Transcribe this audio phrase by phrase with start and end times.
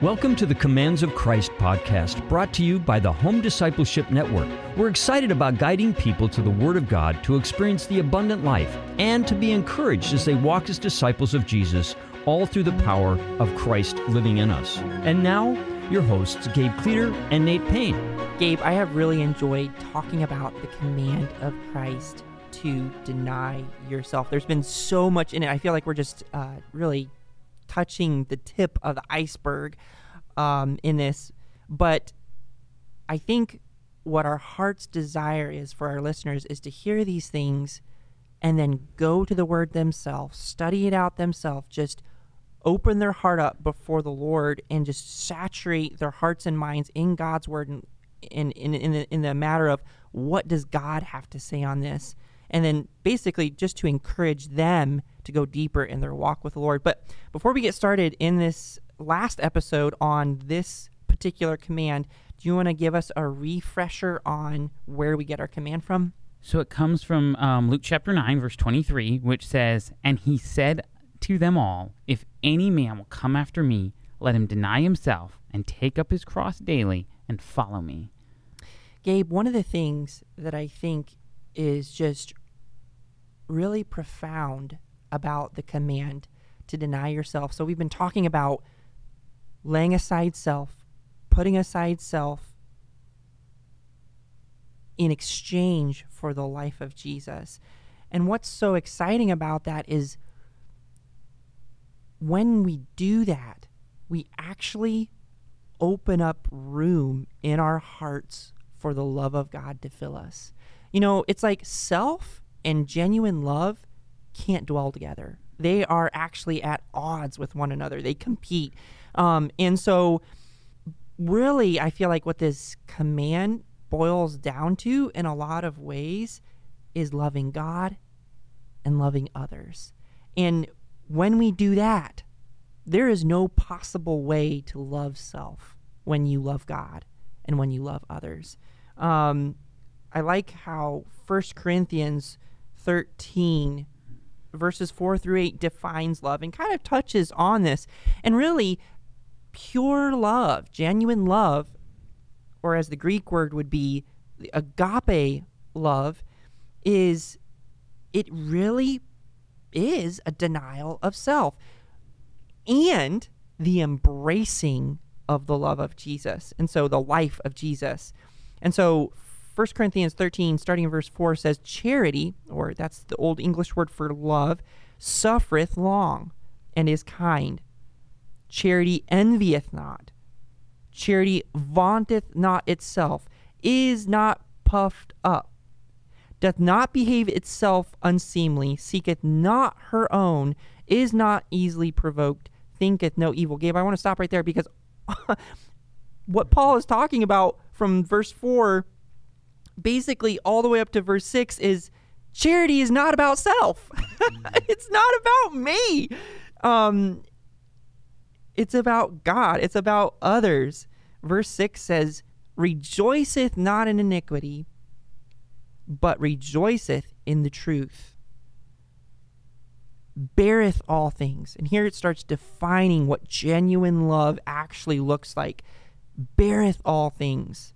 [0.00, 4.46] Welcome to the Commands of Christ podcast, brought to you by the Home Discipleship Network.
[4.76, 8.78] We're excited about guiding people to the Word of God to experience the abundant life
[9.00, 13.18] and to be encouraged as they walk as disciples of Jesus, all through the power
[13.40, 14.78] of Christ living in us.
[15.02, 15.50] And now,
[15.90, 17.98] your hosts, Gabe Cleater and Nate Payne.
[18.38, 22.22] Gabe, I have really enjoyed talking about the command of Christ
[22.52, 24.30] to deny yourself.
[24.30, 25.48] There's been so much in it.
[25.48, 27.10] I feel like we're just uh, really
[27.68, 29.76] touching the tip of the iceberg
[30.36, 31.30] um, in this.
[31.68, 32.12] But
[33.08, 33.60] I think
[34.04, 37.80] what our heart's desire is for our listeners is to hear these things
[38.40, 42.02] and then go to the word themselves, study it out themselves, just
[42.64, 47.14] open their heart up before the Lord and just saturate their hearts and minds in
[47.14, 47.84] God's word and
[48.30, 51.80] in in in the, in the matter of what does God have to say on
[51.80, 52.16] this
[52.50, 56.60] and then basically just to encourage them to go deeper in their walk with the
[56.60, 56.82] Lord.
[56.82, 57.02] But
[57.32, 62.06] before we get started in this last episode on this particular command,
[62.38, 66.12] do you want to give us a refresher on where we get our command from?
[66.40, 70.86] So it comes from um, Luke chapter 9, verse 23, which says, And he said
[71.20, 75.66] to them all, If any man will come after me, let him deny himself and
[75.66, 78.12] take up his cross daily and follow me.
[79.02, 81.16] Gabe, one of the things that I think
[81.58, 82.32] is just
[83.48, 84.78] really profound
[85.10, 86.28] about the command
[86.68, 87.52] to deny yourself.
[87.52, 88.62] So we've been talking about
[89.64, 90.84] laying aside self,
[91.30, 92.54] putting aside self
[94.96, 97.58] in exchange for the life of Jesus.
[98.10, 100.16] And what's so exciting about that is
[102.20, 103.66] when we do that,
[104.08, 105.10] we actually
[105.80, 110.52] open up room in our hearts for the love of God to fill us.
[110.92, 113.86] You know, it's like self and genuine love
[114.34, 115.38] can't dwell together.
[115.58, 118.00] They are actually at odds with one another.
[118.00, 118.74] They compete.
[119.14, 120.22] Um, and so,
[121.18, 126.40] really, I feel like what this command boils down to in a lot of ways
[126.94, 127.96] is loving God
[128.84, 129.92] and loving others.
[130.36, 130.66] And
[131.08, 132.22] when we do that,
[132.86, 137.04] there is no possible way to love self when you love God
[137.44, 138.56] and when you love others.
[138.96, 139.56] Um,
[140.12, 142.38] I like how 1 Corinthians
[142.76, 143.86] 13
[144.54, 147.86] verses 4 through 8 defines love and kind of touches on this.
[148.24, 148.78] And really,
[149.52, 151.68] pure love, genuine love,
[152.62, 154.04] or as the Greek word would be,
[154.52, 156.22] agape love,
[156.84, 157.38] is
[158.12, 159.00] it really
[159.72, 161.54] is a denial of self
[162.66, 164.98] and the embracing
[165.28, 166.54] of the love of Jesus.
[166.58, 168.12] And so the life of Jesus.
[168.62, 169.12] And so
[169.58, 173.90] 1 Corinthians 13, starting in verse 4, says, Charity, or that's the old English word
[173.90, 174.60] for love,
[174.98, 176.30] suffereth long
[176.76, 177.60] and is kind.
[178.48, 180.12] Charity envieth not.
[180.92, 183.28] Charity vaunteth not itself,
[183.60, 185.50] is not puffed up,
[186.38, 190.54] doth not behave itself unseemly, seeketh not her own,
[190.86, 192.48] is not easily provoked,
[192.78, 193.56] thinketh no evil.
[193.56, 194.68] Gabe, I want to stop right there because
[196.26, 198.86] what Paul is talking about from verse 4
[199.80, 201.90] basically all the way up to verse 6 is
[202.32, 203.90] charity is not about self.
[204.68, 206.08] it's not about me.
[206.62, 207.22] Um
[208.56, 209.60] it's about God.
[209.60, 210.88] It's about others.
[211.22, 212.24] Verse 6 says,
[212.56, 214.66] "Rejoiceth not in iniquity,
[215.86, 218.16] but rejoiceth in the truth."
[220.16, 221.54] Beareth all things.
[221.56, 225.62] And here it starts defining what genuine love actually looks like.
[226.36, 227.74] Beareth all things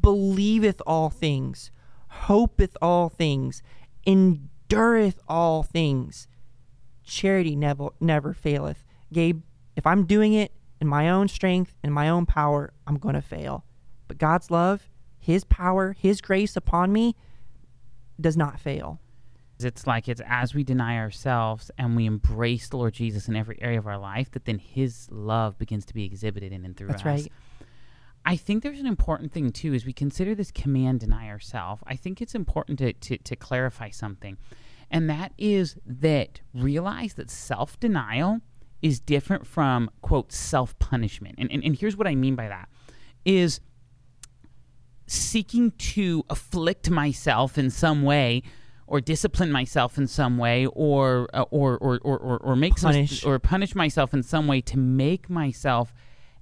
[0.00, 1.70] believeth all things,
[2.08, 3.62] hopeth all things,
[4.06, 6.28] endureth all things.
[7.04, 8.84] Charity never never faileth.
[9.12, 9.42] Gabe,
[9.76, 13.22] if I'm doing it in my own strength and my own power, I'm going to
[13.22, 13.64] fail.
[14.08, 14.88] But God's love,
[15.18, 17.14] his power, his grace upon me
[18.20, 19.00] does not fail.
[19.58, 23.60] It's like it's as we deny ourselves and we embrace the Lord Jesus in every
[23.62, 26.88] area of our life that then his love begins to be exhibited in and through
[26.88, 27.06] That's us.
[27.06, 27.32] right.
[28.28, 31.80] I think there's an important thing too as we consider this command deny ourselves.
[31.86, 34.36] I think it's important to, to, to clarify something,
[34.90, 38.40] and that is that realize that self denial
[38.82, 41.36] is different from quote self punishment.
[41.38, 42.68] And, and and here's what I mean by that
[43.24, 43.60] is
[45.06, 48.42] seeking to afflict myself in some way
[48.88, 53.20] or discipline myself in some way or uh, or, or, or, or or make Punish.
[53.20, 55.94] some or punish myself in some way to make myself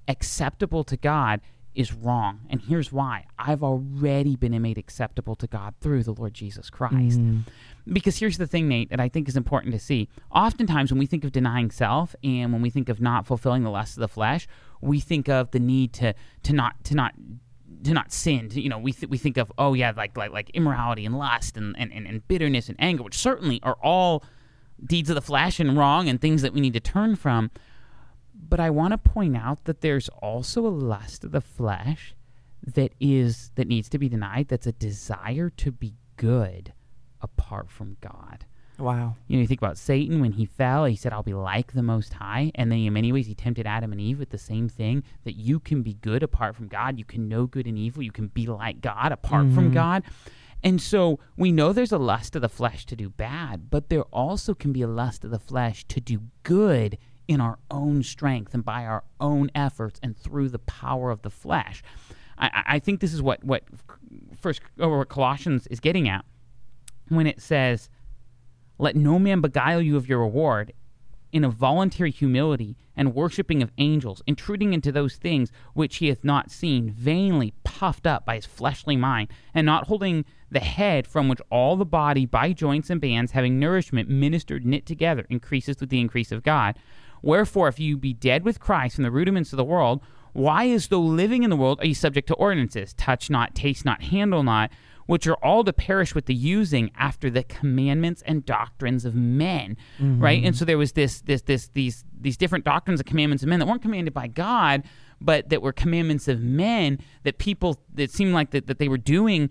[0.08, 1.40] acceptable to God
[1.74, 2.40] is wrong.
[2.48, 7.18] And here's why I've already been made acceptable to God through the Lord Jesus Christ.
[7.18, 7.42] Mm.
[7.86, 10.08] Because here's the thing, Nate, that I think is important to see.
[10.30, 13.70] Oftentimes, when we think of denying self and when we think of not fulfilling the
[13.70, 14.46] lust of the flesh,
[14.80, 17.14] we think of the need to to not to not
[17.84, 18.48] to not sin.
[18.50, 21.16] To, you know, we th- we think of oh yeah, like like like immorality and
[21.16, 24.24] lust and, and, and, and bitterness and anger, which certainly are all
[24.84, 27.50] deeds of the flesh and wrong and things that we need to turn from.
[28.34, 32.14] But I want to point out that there's also a lust of the flesh
[32.62, 34.48] that is that needs to be denied.
[34.48, 36.72] That's a desire to be good
[37.20, 38.46] apart from God.
[38.78, 39.14] Wow.
[39.28, 41.82] You know, you think about Satan when he fell, he said, I'll be like the
[41.82, 42.50] Most High.
[42.56, 45.36] And then in many ways, he tempted Adam and Eve with the same thing that
[45.36, 46.98] you can be good apart from God.
[46.98, 48.02] You can know good and evil.
[48.02, 49.74] You can be like God apart from mm-hmm.
[49.74, 50.02] God.
[50.62, 54.02] And so we know there's a lust of the flesh to do bad, but there
[54.04, 56.98] also can be a lust of the flesh to do good
[57.28, 61.30] in our own strength and by our own efforts and through the power of the
[61.30, 61.82] flesh.
[62.36, 63.62] I, I- think this is what what
[64.36, 66.24] first or what Colossians is getting at
[67.08, 67.88] when it says,
[68.78, 70.72] "Let no man beguile you of your reward."
[71.32, 76.22] In a voluntary humility and worshipping of angels, intruding into those things which he hath
[76.22, 81.26] not seen, vainly puffed up by his fleshly mind, and not holding the head from
[81.28, 85.90] which all the body by joints and bands, having nourishment ministered knit together, increases with
[85.90, 86.78] the increase of God.
[87.24, 90.02] Wherefore, if you be dead with Christ from the rudiments of the world,
[90.34, 92.92] why, as though living in the world, are you subject to ordinances?
[92.94, 94.70] Touch not, taste not, handle not,
[95.06, 99.76] which are all to perish with the using after the commandments and doctrines of men.
[99.98, 100.22] Mm-hmm.
[100.22, 100.44] Right?
[100.44, 103.58] And so there was this, this, this, these, these different doctrines and commandments of men
[103.58, 104.82] that weren't commanded by God,
[105.20, 108.98] but that were commandments of men that people that seemed like that, that they were
[108.98, 109.48] doing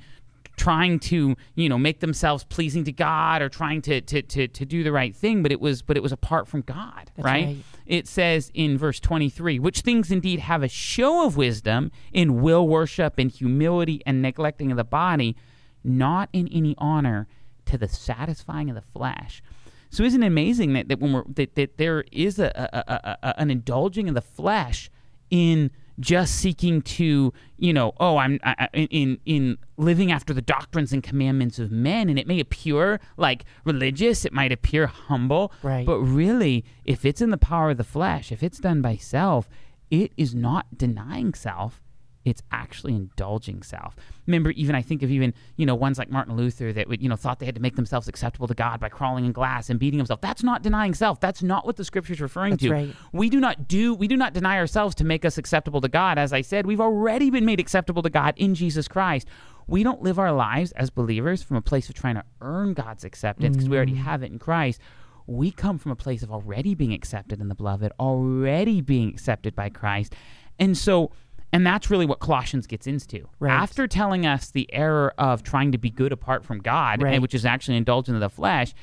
[0.56, 4.66] trying to you know make themselves pleasing to God or trying to to, to to
[4.66, 7.46] do the right thing but it was but it was apart from God right?
[7.46, 7.58] right.
[7.86, 12.68] it says in verse 23 which things indeed have a show of wisdom in will
[12.68, 15.36] worship and humility and neglecting of the body
[15.84, 17.28] not in any honor
[17.66, 19.42] to the satisfying of the flesh
[19.90, 23.18] so isn't it amazing that, that when we're that, that there is a, a, a,
[23.24, 24.90] a an indulging of the flesh
[25.30, 30.92] in just seeking to you know oh i'm I, in in living after the doctrines
[30.92, 35.86] and commandments of men and it may appear like religious it might appear humble Right.
[35.86, 39.48] but really if it's in the power of the flesh if it's done by self
[39.92, 41.80] it is not denying self
[42.26, 43.96] it's actually indulging self.
[44.28, 47.10] Remember, even I think of even you know ones like Martin Luther that would you
[47.10, 49.80] know thought they had to make themselves acceptable to God by crawling in glass and
[49.80, 50.22] beating himself.
[50.22, 51.20] That's not denying self.
[51.20, 52.72] That's not what the scripture is referring That's to.
[52.72, 52.96] right.
[53.12, 56.18] We do not do we do not deny ourselves to make us acceptable to God.
[56.18, 59.28] As I said, we've already been made acceptable to God in Jesus Christ.
[59.68, 63.04] We don't live our lives as believers from a place of trying to earn God's
[63.04, 64.04] acceptance because we already mm.
[64.04, 64.82] have it in Christ.
[65.26, 69.56] We come from a place of already being accepted in the beloved, already being accepted
[69.56, 70.16] by Christ.
[70.60, 71.12] And so
[71.54, 73.30] and that's really what Colossians gets into.
[73.40, 73.54] Right.
[73.54, 77.14] After telling us the error of trying to be good apart from God, Right.
[77.14, 78.74] and which is actually indulgent of the flesh,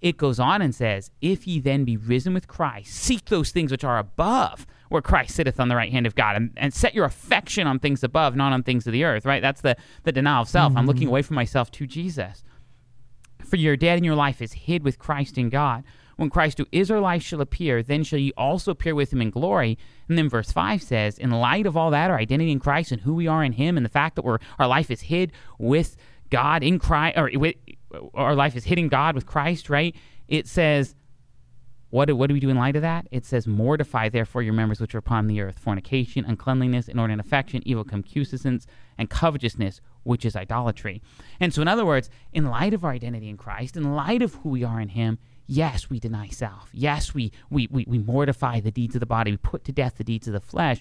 [0.00, 3.72] it goes on and says, If ye then be risen with Christ, seek those things
[3.72, 6.94] which are above, where Christ sitteth on the right hand of God, and, and set
[6.94, 9.42] your affection on things above, not on things of the earth, right?
[9.42, 10.76] That's the, the denial of self.
[10.76, 11.10] I'm looking mm-hmm.
[11.10, 12.44] away from myself to Jesus.
[13.44, 15.82] For your dead and your life is hid with Christ in God.
[16.22, 19.20] When Christ, who is our life, shall appear, then shall ye also appear with him
[19.20, 19.76] in glory.
[20.08, 23.00] And then verse 5 says, In light of all that, our identity in Christ and
[23.00, 25.96] who we are in him, and the fact that we're, our life is hid with
[26.30, 27.56] God in Christ, or with,
[28.14, 29.96] our life is hid in God with Christ, right?
[30.28, 30.94] It says,
[31.90, 33.08] what do, what do we do in light of that?
[33.10, 37.62] It says, Mortify therefore your members which are upon the earth fornication, uncleanliness, inordinate affection,
[37.66, 38.64] evil concupiscence,
[38.96, 41.02] and covetousness, which is idolatry.
[41.40, 44.36] And so, in other words, in light of our identity in Christ, in light of
[44.36, 45.18] who we are in Him,
[45.52, 46.70] yes, we deny self.
[46.72, 49.96] Yes, we, we, we, we mortify the deeds of the body, we put to death
[49.96, 50.80] the deeds of the flesh.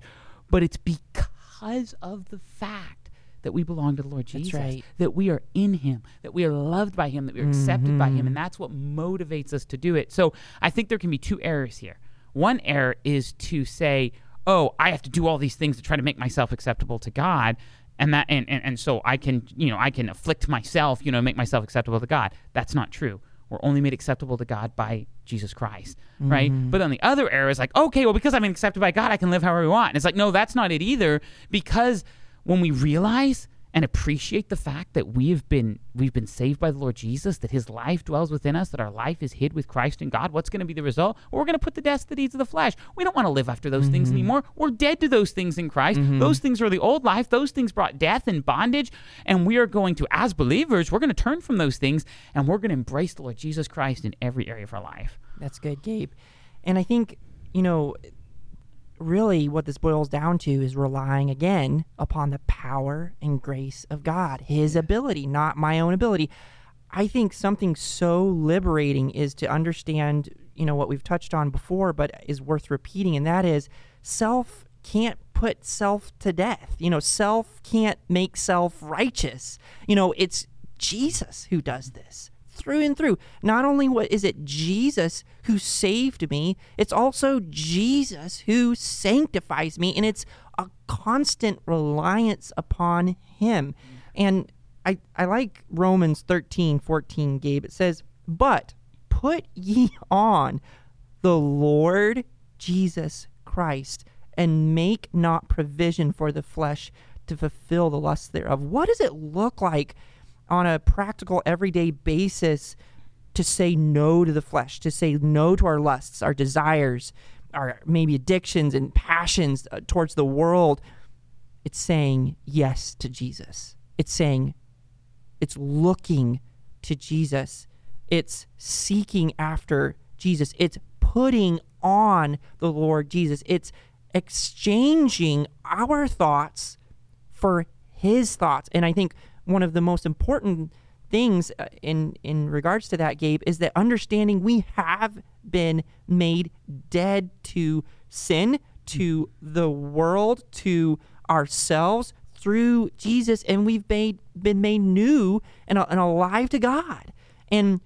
[0.49, 3.09] But it's because of the fact
[3.43, 4.83] that we belong to the Lord Jesus, right.
[4.97, 7.97] that we are in Him, that we are loved by Him, that we are accepted
[7.97, 8.35] by Him, and mm-hmm.
[8.35, 10.11] that's what motivates us to do it.
[10.11, 11.97] So I think there can be two errors here.
[12.33, 14.11] One error is to say,
[14.45, 17.09] "Oh, I have to do all these things to try to make myself acceptable to
[17.09, 17.57] God."
[17.97, 21.11] And that and, and, and so I can, you know, I can afflict myself, you
[21.11, 22.31] know, make myself acceptable to God.
[22.53, 23.21] That's not true.
[23.51, 26.49] We're only made acceptable to God by Jesus Christ, right?
[26.49, 26.69] Mm-hmm.
[26.69, 29.17] But then the other error is like, okay, well, because I'm accepted by God, I
[29.17, 29.89] can live however I want.
[29.89, 31.21] And it's like, no, that's not it either.
[31.49, 32.05] Because
[32.43, 36.71] when we realize and appreciate the fact that we have been we've been saved by
[36.71, 39.67] the Lord Jesus, that His life dwells within us, that our life is hid with
[39.67, 40.31] Christ in God.
[40.31, 41.17] What's going to be the result?
[41.29, 42.73] Well, we're going to put the deaths to death the deeds of the flesh.
[42.95, 44.17] We don't want to live after those things mm-hmm.
[44.17, 44.43] anymore.
[44.55, 45.99] We're dead to those things in Christ.
[45.99, 46.19] Mm-hmm.
[46.19, 47.29] Those things are the old life.
[47.29, 48.91] Those things brought death and bondage,
[49.25, 52.47] and we are going to, as believers, we're going to turn from those things and
[52.47, 55.19] we're going to embrace the Lord Jesus Christ in every area of our life.
[55.39, 56.11] That's good, Gabe.
[56.63, 57.17] And I think,
[57.53, 57.95] you know,
[59.01, 64.03] really what this boils down to is relying again upon the power and grace of
[64.03, 66.29] God, His ability, not my own ability.
[66.91, 71.93] I think something so liberating is to understand, you know, what we've touched on before,
[71.93, 73.69] but is worth repeating, and that is
[74.01, 76.75] self can't put self to death.
[76.79, 79.57] You know, self can't make self righteous.
[79.87, 82.30] You know, it's Jesus who does this
[82.61, 83.17] through and through.
[83.41, 89.93] Not only what is it Jesus who saved me, it's also Jesus who sanctifies me
[89.95, 90.25] and it's
[90.57, 93.73] a constant reliance upon him.
[94.15, 94.51] And
[94.85, 97.65] I, I like Romans 13, 14, Gabe.
[97.65, 98.73] It says, But
[99.09, 100.61] put ye on
[101.21, 102.23] the Lord
[102.57, 106.91] Jesus Christ and make not provision for the flesh
[107.27, 108.61] to fulfill the lusts thereof.
[108.61, 109.95] What does it look like
[110.51, 112.75] on a practical, everyday basis
[113.33, 117.13] to say no to the flesh, to say no to our lusts, our desires,
[117.53, 120.81] our maybe addictions and passions uh, towards the world?
[121.63, 123.75] It's saying yes to Jesus.
[123.97, 124.53] It's saying,
[125.39, 126.41] it's looking
[126.81, 127.67] to Jesus.
[128.09, 130.53] It's seeking after Jesus.
[130.57, 133.43] It's putting on the Lord Jesus.
[133.45, 133.71] It's
[134.13, 136.77] exchanging our thoughts
[137.31, 138.69] for his thoughts.
[138.73, 139.13] And I think
[139.45, 140.71] one of the most important
[141.09, 146.51] things uh, in in regards to that Gabe is that understanding we have been made
[146.89, 154.79] dead to sin, to the world, to ourselves through Jesus and we've made been made
[154.79, 157.13] new and, and alive to God.
[157.49, 157.81] And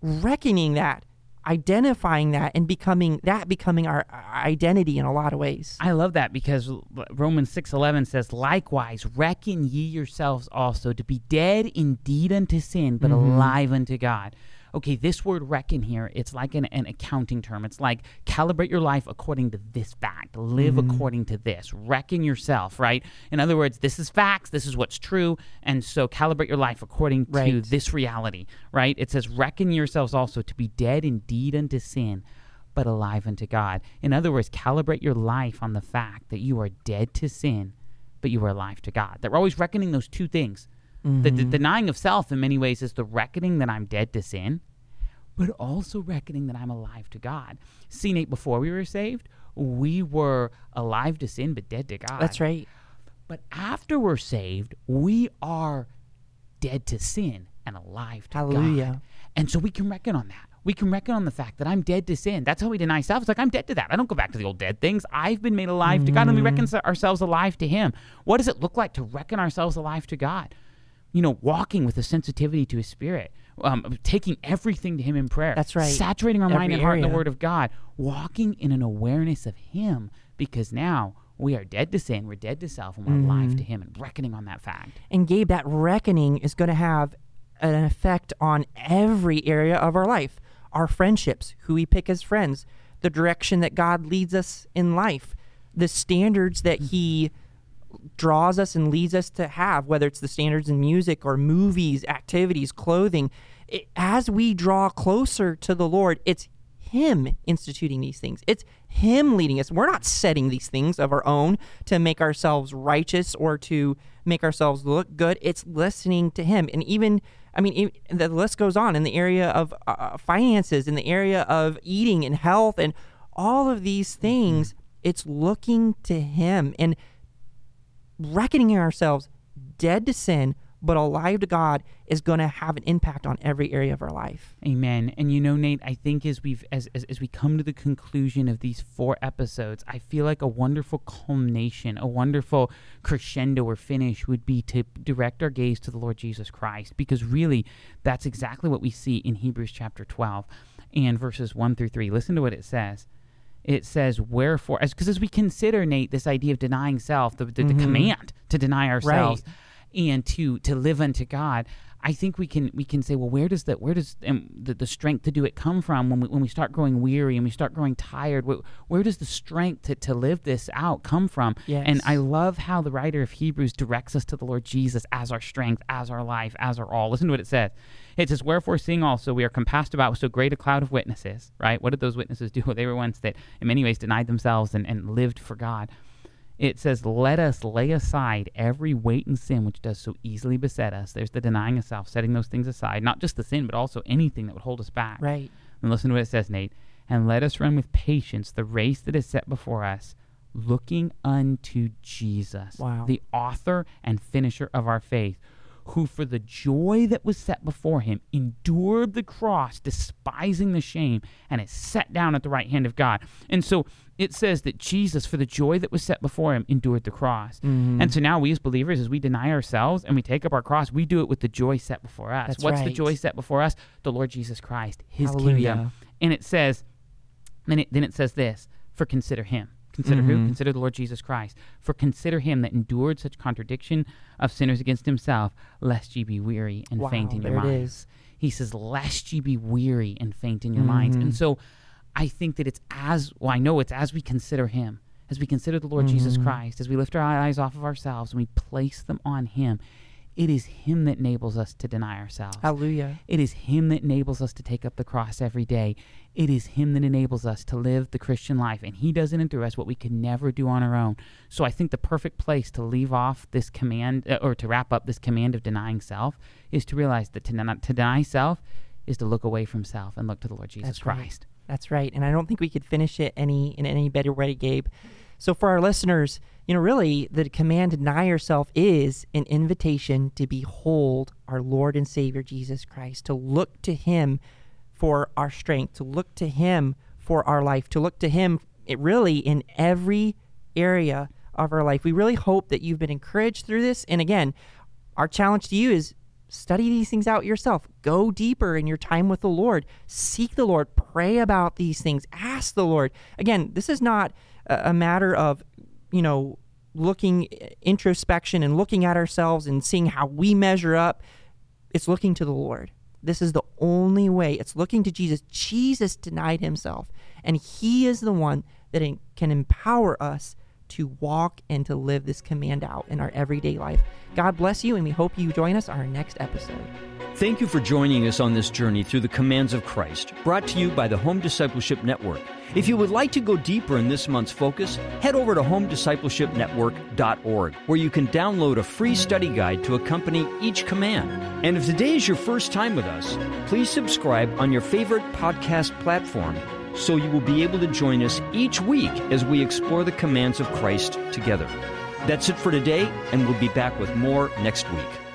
[0.00, 1.04] reckoning that
[1.46, 5.76] identifying that and becoming that becoming our identity in a lot of ways.
[5.80, 6.70] I love that because
[7.10, 13.10] Romans 6:11 says likewise reckon ye yourselves also to be dead indeed unto sin but
[13.10, 13.32] mm-hmm.
[13.32, 14.34] alive unto God
[14.76, 17.64] okay, this word reckon here, it's like an, an accounting term.
[17.64, 20.90] It's like calibrate your life according to this fact, live mm-hmm.
[20.90, 23.02] according to this, reckon yourself, right?
[23.32, 26.82] In other words, this is facts, this is what's true, and so calibrate your life
[26.82, 27.50] according right.
[27.50, 28.94] to this reality, right?
[28.98, 32.22] It says, reckon yourselves also to be dead indeed unto sin
[32.74, 33.80] but alive unto God.
[34.02, 37.72] In other words, calibrate your life on the fact that you are dead to sin,
[38.20, 39.16] but you are alive to God.
[39.22, 40.68] That we're always reckoning those two things.
[41.06, 41.22] Mm-hmm.
[41.22, 41.50] The, the, mm-hmm.
[41.50, 44.60] denying of self, in many ways, is the reckoning that I'm dead to sin,
[45.36, 47.58] but also reckoning that I'm alive to God.
[47.88, 52.20] See, Nate, before we were saved, we were alive to sin, but dead to God.
[52.20, 52.66] That's right.
[53.28, 55.86] But after we're saved, we are
[56.60, 58.84] dead to sin and alive to Hallelujah.
[58.84, 59.00] God.
[59.36, 60.48] And so we can reckon on that.
[60.64, 62.42] We can reckon on the fact that I'm dead to sin.
[62.42, 63.22] That's how we deny self.
[63.22, 63.86] It's like I'm dead to that.
[63.90, 65.06] I don't go back to the old dead things.
[65.12, 66.06] I've been made alive mm-hmm.
[66.06, 66.84] to God, and we reckon mm-hmm.
[66.84, 67.92] ourselves alive to Him.
[68.24, 70.56] What does it look like to reckon ourselves alive to God?
[71.12, 73.32] You know, walking with a sensitivity to His Spirit
[73.62, 75.54] um, taking everything to Him in prayer.
[75.54, 75.92] That's right.
[75.92, 79.46] Saturating our Every mind and heart in the Word of God, walking in an awareness
[79.46, 83.12] of Him, because now we are dead to sin, we're dead to self, and we're
[83.12, 83.24] mm.
[83.24, 84.98] alive to Him, and reckoning on that fact.
[85.10, 87.14] And Gabe, that reckoning is going to have
[87.60, 90.38] an effect on every area of our life
[90.72, 92.66] our friendships, who we pick as friends,
[93.00, 95.34] the direction that God leads us in life,
[95.74, 97.30] the standards that He
[98.16, 102.04] draws us and leads us to have, whether it's the standards in music or movies,
[102.06, 103.30] activities, clothing.
[103.68, 106.48] It, as we draw closer to the Lord, it's
[106.78, 108.42] Him instituting these things.
[108.46, 109.70] It's Him leading us.
[109.70, 114.42] We're not setting these things of our own to make ourselves righteous or to make
[114.44, 115.38] ourselves look good.
[115.40, 116.68] It's listening to Him.
[116.72, 117.20] And even,
[117.54, 121.06] I mean, the list goes on in the area of uh, uh, finances, in the
[121.06, 122.94] area of eating and health, and
[123.32, 124.74] all of these things.
[125.02, 126.74] It's looking to Him.
[126.78, 126.96] And
[128.18, 129.28] reckoning ourselves
[129.78, 133.72] dead to sin but alive to God is going to have an impact on every
[133.72, 134.54] area of our life.
[134.64, 135.12] Amen.
[135.16, 137.72] And you know, Nate, I think as we've as, as, as we come to the
[137.72, 142.70] conclusion of these four episodes, I feel like a wonderful culmination, a wonderful
[143.02, 147.24] crescendo or finish would be to direct our gaze to the Lord Jesus Christ, because
[147.24, 147.64] really,
[148.04, 150.44] that's exactly what we see in Hebrews chapter twelve
[150.94, 152.10] and verses one through three.
[152.10, 153.08] Listen to what it says
[153.66, 157.44] it says wherefore as because as we consider nate this idea of denying self the,
[157.44, 157.76] the, mm-hmm.
[157.76, 160.02] the command to deny ourselves right.
[160.02, 161.66] and to to live unto god
[162.06, 164.74] I think we can we can say, well, where does that where does um, the,
[164.74, 167.42] the strength to do it come from when we when we start growing weary and
[167.42, 168.46] we start growing tired?
[168.46, 171.56] Where, where does the strength to, to live this out come from?
[171.66, 171.82] Yes.
[171.84, 175.32] And I love how the writer of Hebrews directs us to the Lord Jesus as
[175.32, 177.10] our strength, as our life, as our all.
[177.10, 177.72] Listen to what it says.
[178.16, 180.92] It says, Wherefore, seeing also we are compassed about with so great a cloud of
[180.92, 181.82] witnesses, right?
[181.82, 182.62] What did those witnesses do?
[182.76, 185.90] They were ones that, in many ways, denied themselves and, and lived for God.
[186.58, 190.94] It says, Let us lay aside every weight and sin which does so easily beset
[190.94, 191.12] us.
[191.12, 194.02] There's the denying of self, setting those things aside, not just the sin, but also
[194.06, 195.18] anything that would hold us back.
[195.20, 195.50] Right.
[195.82, 196.72] And listen to what it says, Nate.
[197.08, 200.16] And let us run with patience the race that is set before us,
[200.54, 203.04] looking unto Jesus, Wow.
[203.06, 205.38] the author and finisher of our faith,
[205.88, 211.22] who for the joy that was set before him endured the cross, despising the shame,
[211.48, 213.20] and is set down at the right hand of God.
[213.48, 213.86] And so
[214.18, 217.60] it says that Jesus, for the joy that was set before him, endured the cross.
[217.60, 218.00] Mm-hmm.
[218.00, 220.62] And so now we as believers, as we deny ourselves and we take up our
[220.62, 222.48] cross, we do it with the joy set before us.
[222.48, 223.76] That's What's the joy set before us?
[224.02, 225.74] The Lord Jesus Christ, his Hallelujah.
[225.74, 225.92] kingdom.
[226.20, 226.82] And it says,
[227.66, 229.68] then it, then it says this for consider him.
[229.96, 230.36] Consider who?
[230.36, 230.46] Mhm.
[230.46, 231.56] Consider the Lord Jesus Christ.
[231.80, 234.06] For consider him that endured such contradiction
[234.38, 237.92] of sinners against himself, lest ye be weary and Wow, faint in your minds.
[237.92, 238.06] is.
[238.38, 241.16] He says, lest ye be weary and faint in your minds.
[241.16, 241.22] Mhm.
[241.22, 241.58] And so
[242.14, 245.00] I think that it's as, well, I know it's as we consider him,
[245.30, 246.42] as we consider the Lord Jesus Mhm.
[246.44, 249.80] Christ, as we lift our eyes off of ourselves and we place them on him,
[250.36, 252.58] it is him that enables us to deny ourselves.
[252.62, 253.18] Hallelujah.
[253.26, 255.96] It is Him that enables us to take up the cross every day.
[256.34, 258.80] It is Him that enables us to live the Christian life.
[258.82, 261.16] And He does it and through us what we could never do on our own.
[261.48, 264.92] So I think the perfect place to leave off this command, uh, or to wrap
[264.92, 266.38] up this command of denying self,
[266.70, 268.62] is to realize that to, to deny self
[269.06, 271.16] is to look away from self and look to the Lord Jesus That's right.
[271.16, 271.46] Christ.
[271.68, 272.12] That's right.
[272.14, 274.86] And I don't think we could finish it any in any better way, Gabe.
[275.38, 280.46] So for our listeners, you know, really the command deny yourself is an invitation to
[280.46, 284.40] behold our Lord and Savior Jesus Christ, to look to him
[284.92, 288.60] for our strength, to look to him for our life, to look to him
[288.98, 290.36] really in every
[290.74, 292.04] area of our life.
[292.04, 294.04] We really hope that you've been encouraged through this.
[294.08, 294.54] And again,
[295.16, 296.14] our challenge to you is
[296.48, 297.88] study these things out yourself.
[298.02, 299.86] Go deeper in your time with the Lord.
[300.06, 300.94] Seek the Lord.
[300.96, 302.24] Pray about these things.
[302.32, 303.12] Ask the Lord.
[303.38, 304.32] Again, this is not
[304.66, 305.62] a, matter of,
[306.12, 306.58] you know,
[306.94, 307.44] looking
[307.82, 311.22] introspection and looking at ourselves and seeing how we measure up.
[311.90, 312.90] It's looking to the Lord.
[313.22, 314.54] This is the only way.
[314.54, 315.40] It's looking to Jesus.
[315.50, 317.10] Jesus denied himself,
[317.42, 319.02] and he is the one that
[319.34, 320.56] can empower us
[320.88, 324.00] to walk and to live this command out in our everyday life.
[324.36, 327.15] God bless you, and we hope you join us on our next episode.
[327.36, 330.78] Thank you for joining us on this journey through the commands of Christ, brought to
[330.78, 332.40] you by the Home Discipleship Network.
[332.74, 337.74] If you would like to go deeper in this month's focus, head over to homediscipleshipnetwork.org,
[337.74, 341.30] where you can download a free study guide to accompany each command.
[341.62, 343.36] And if today is your first time with us,
[343.68, 346.56] please subscribe on your favorite podcast platform
[346.94, 350.58] so you will be able to join us each week as we explore the commands
[350.58, 351.68] of Christ together.
[352.26, 355.25] That's it for today, and we'll be back with more next week.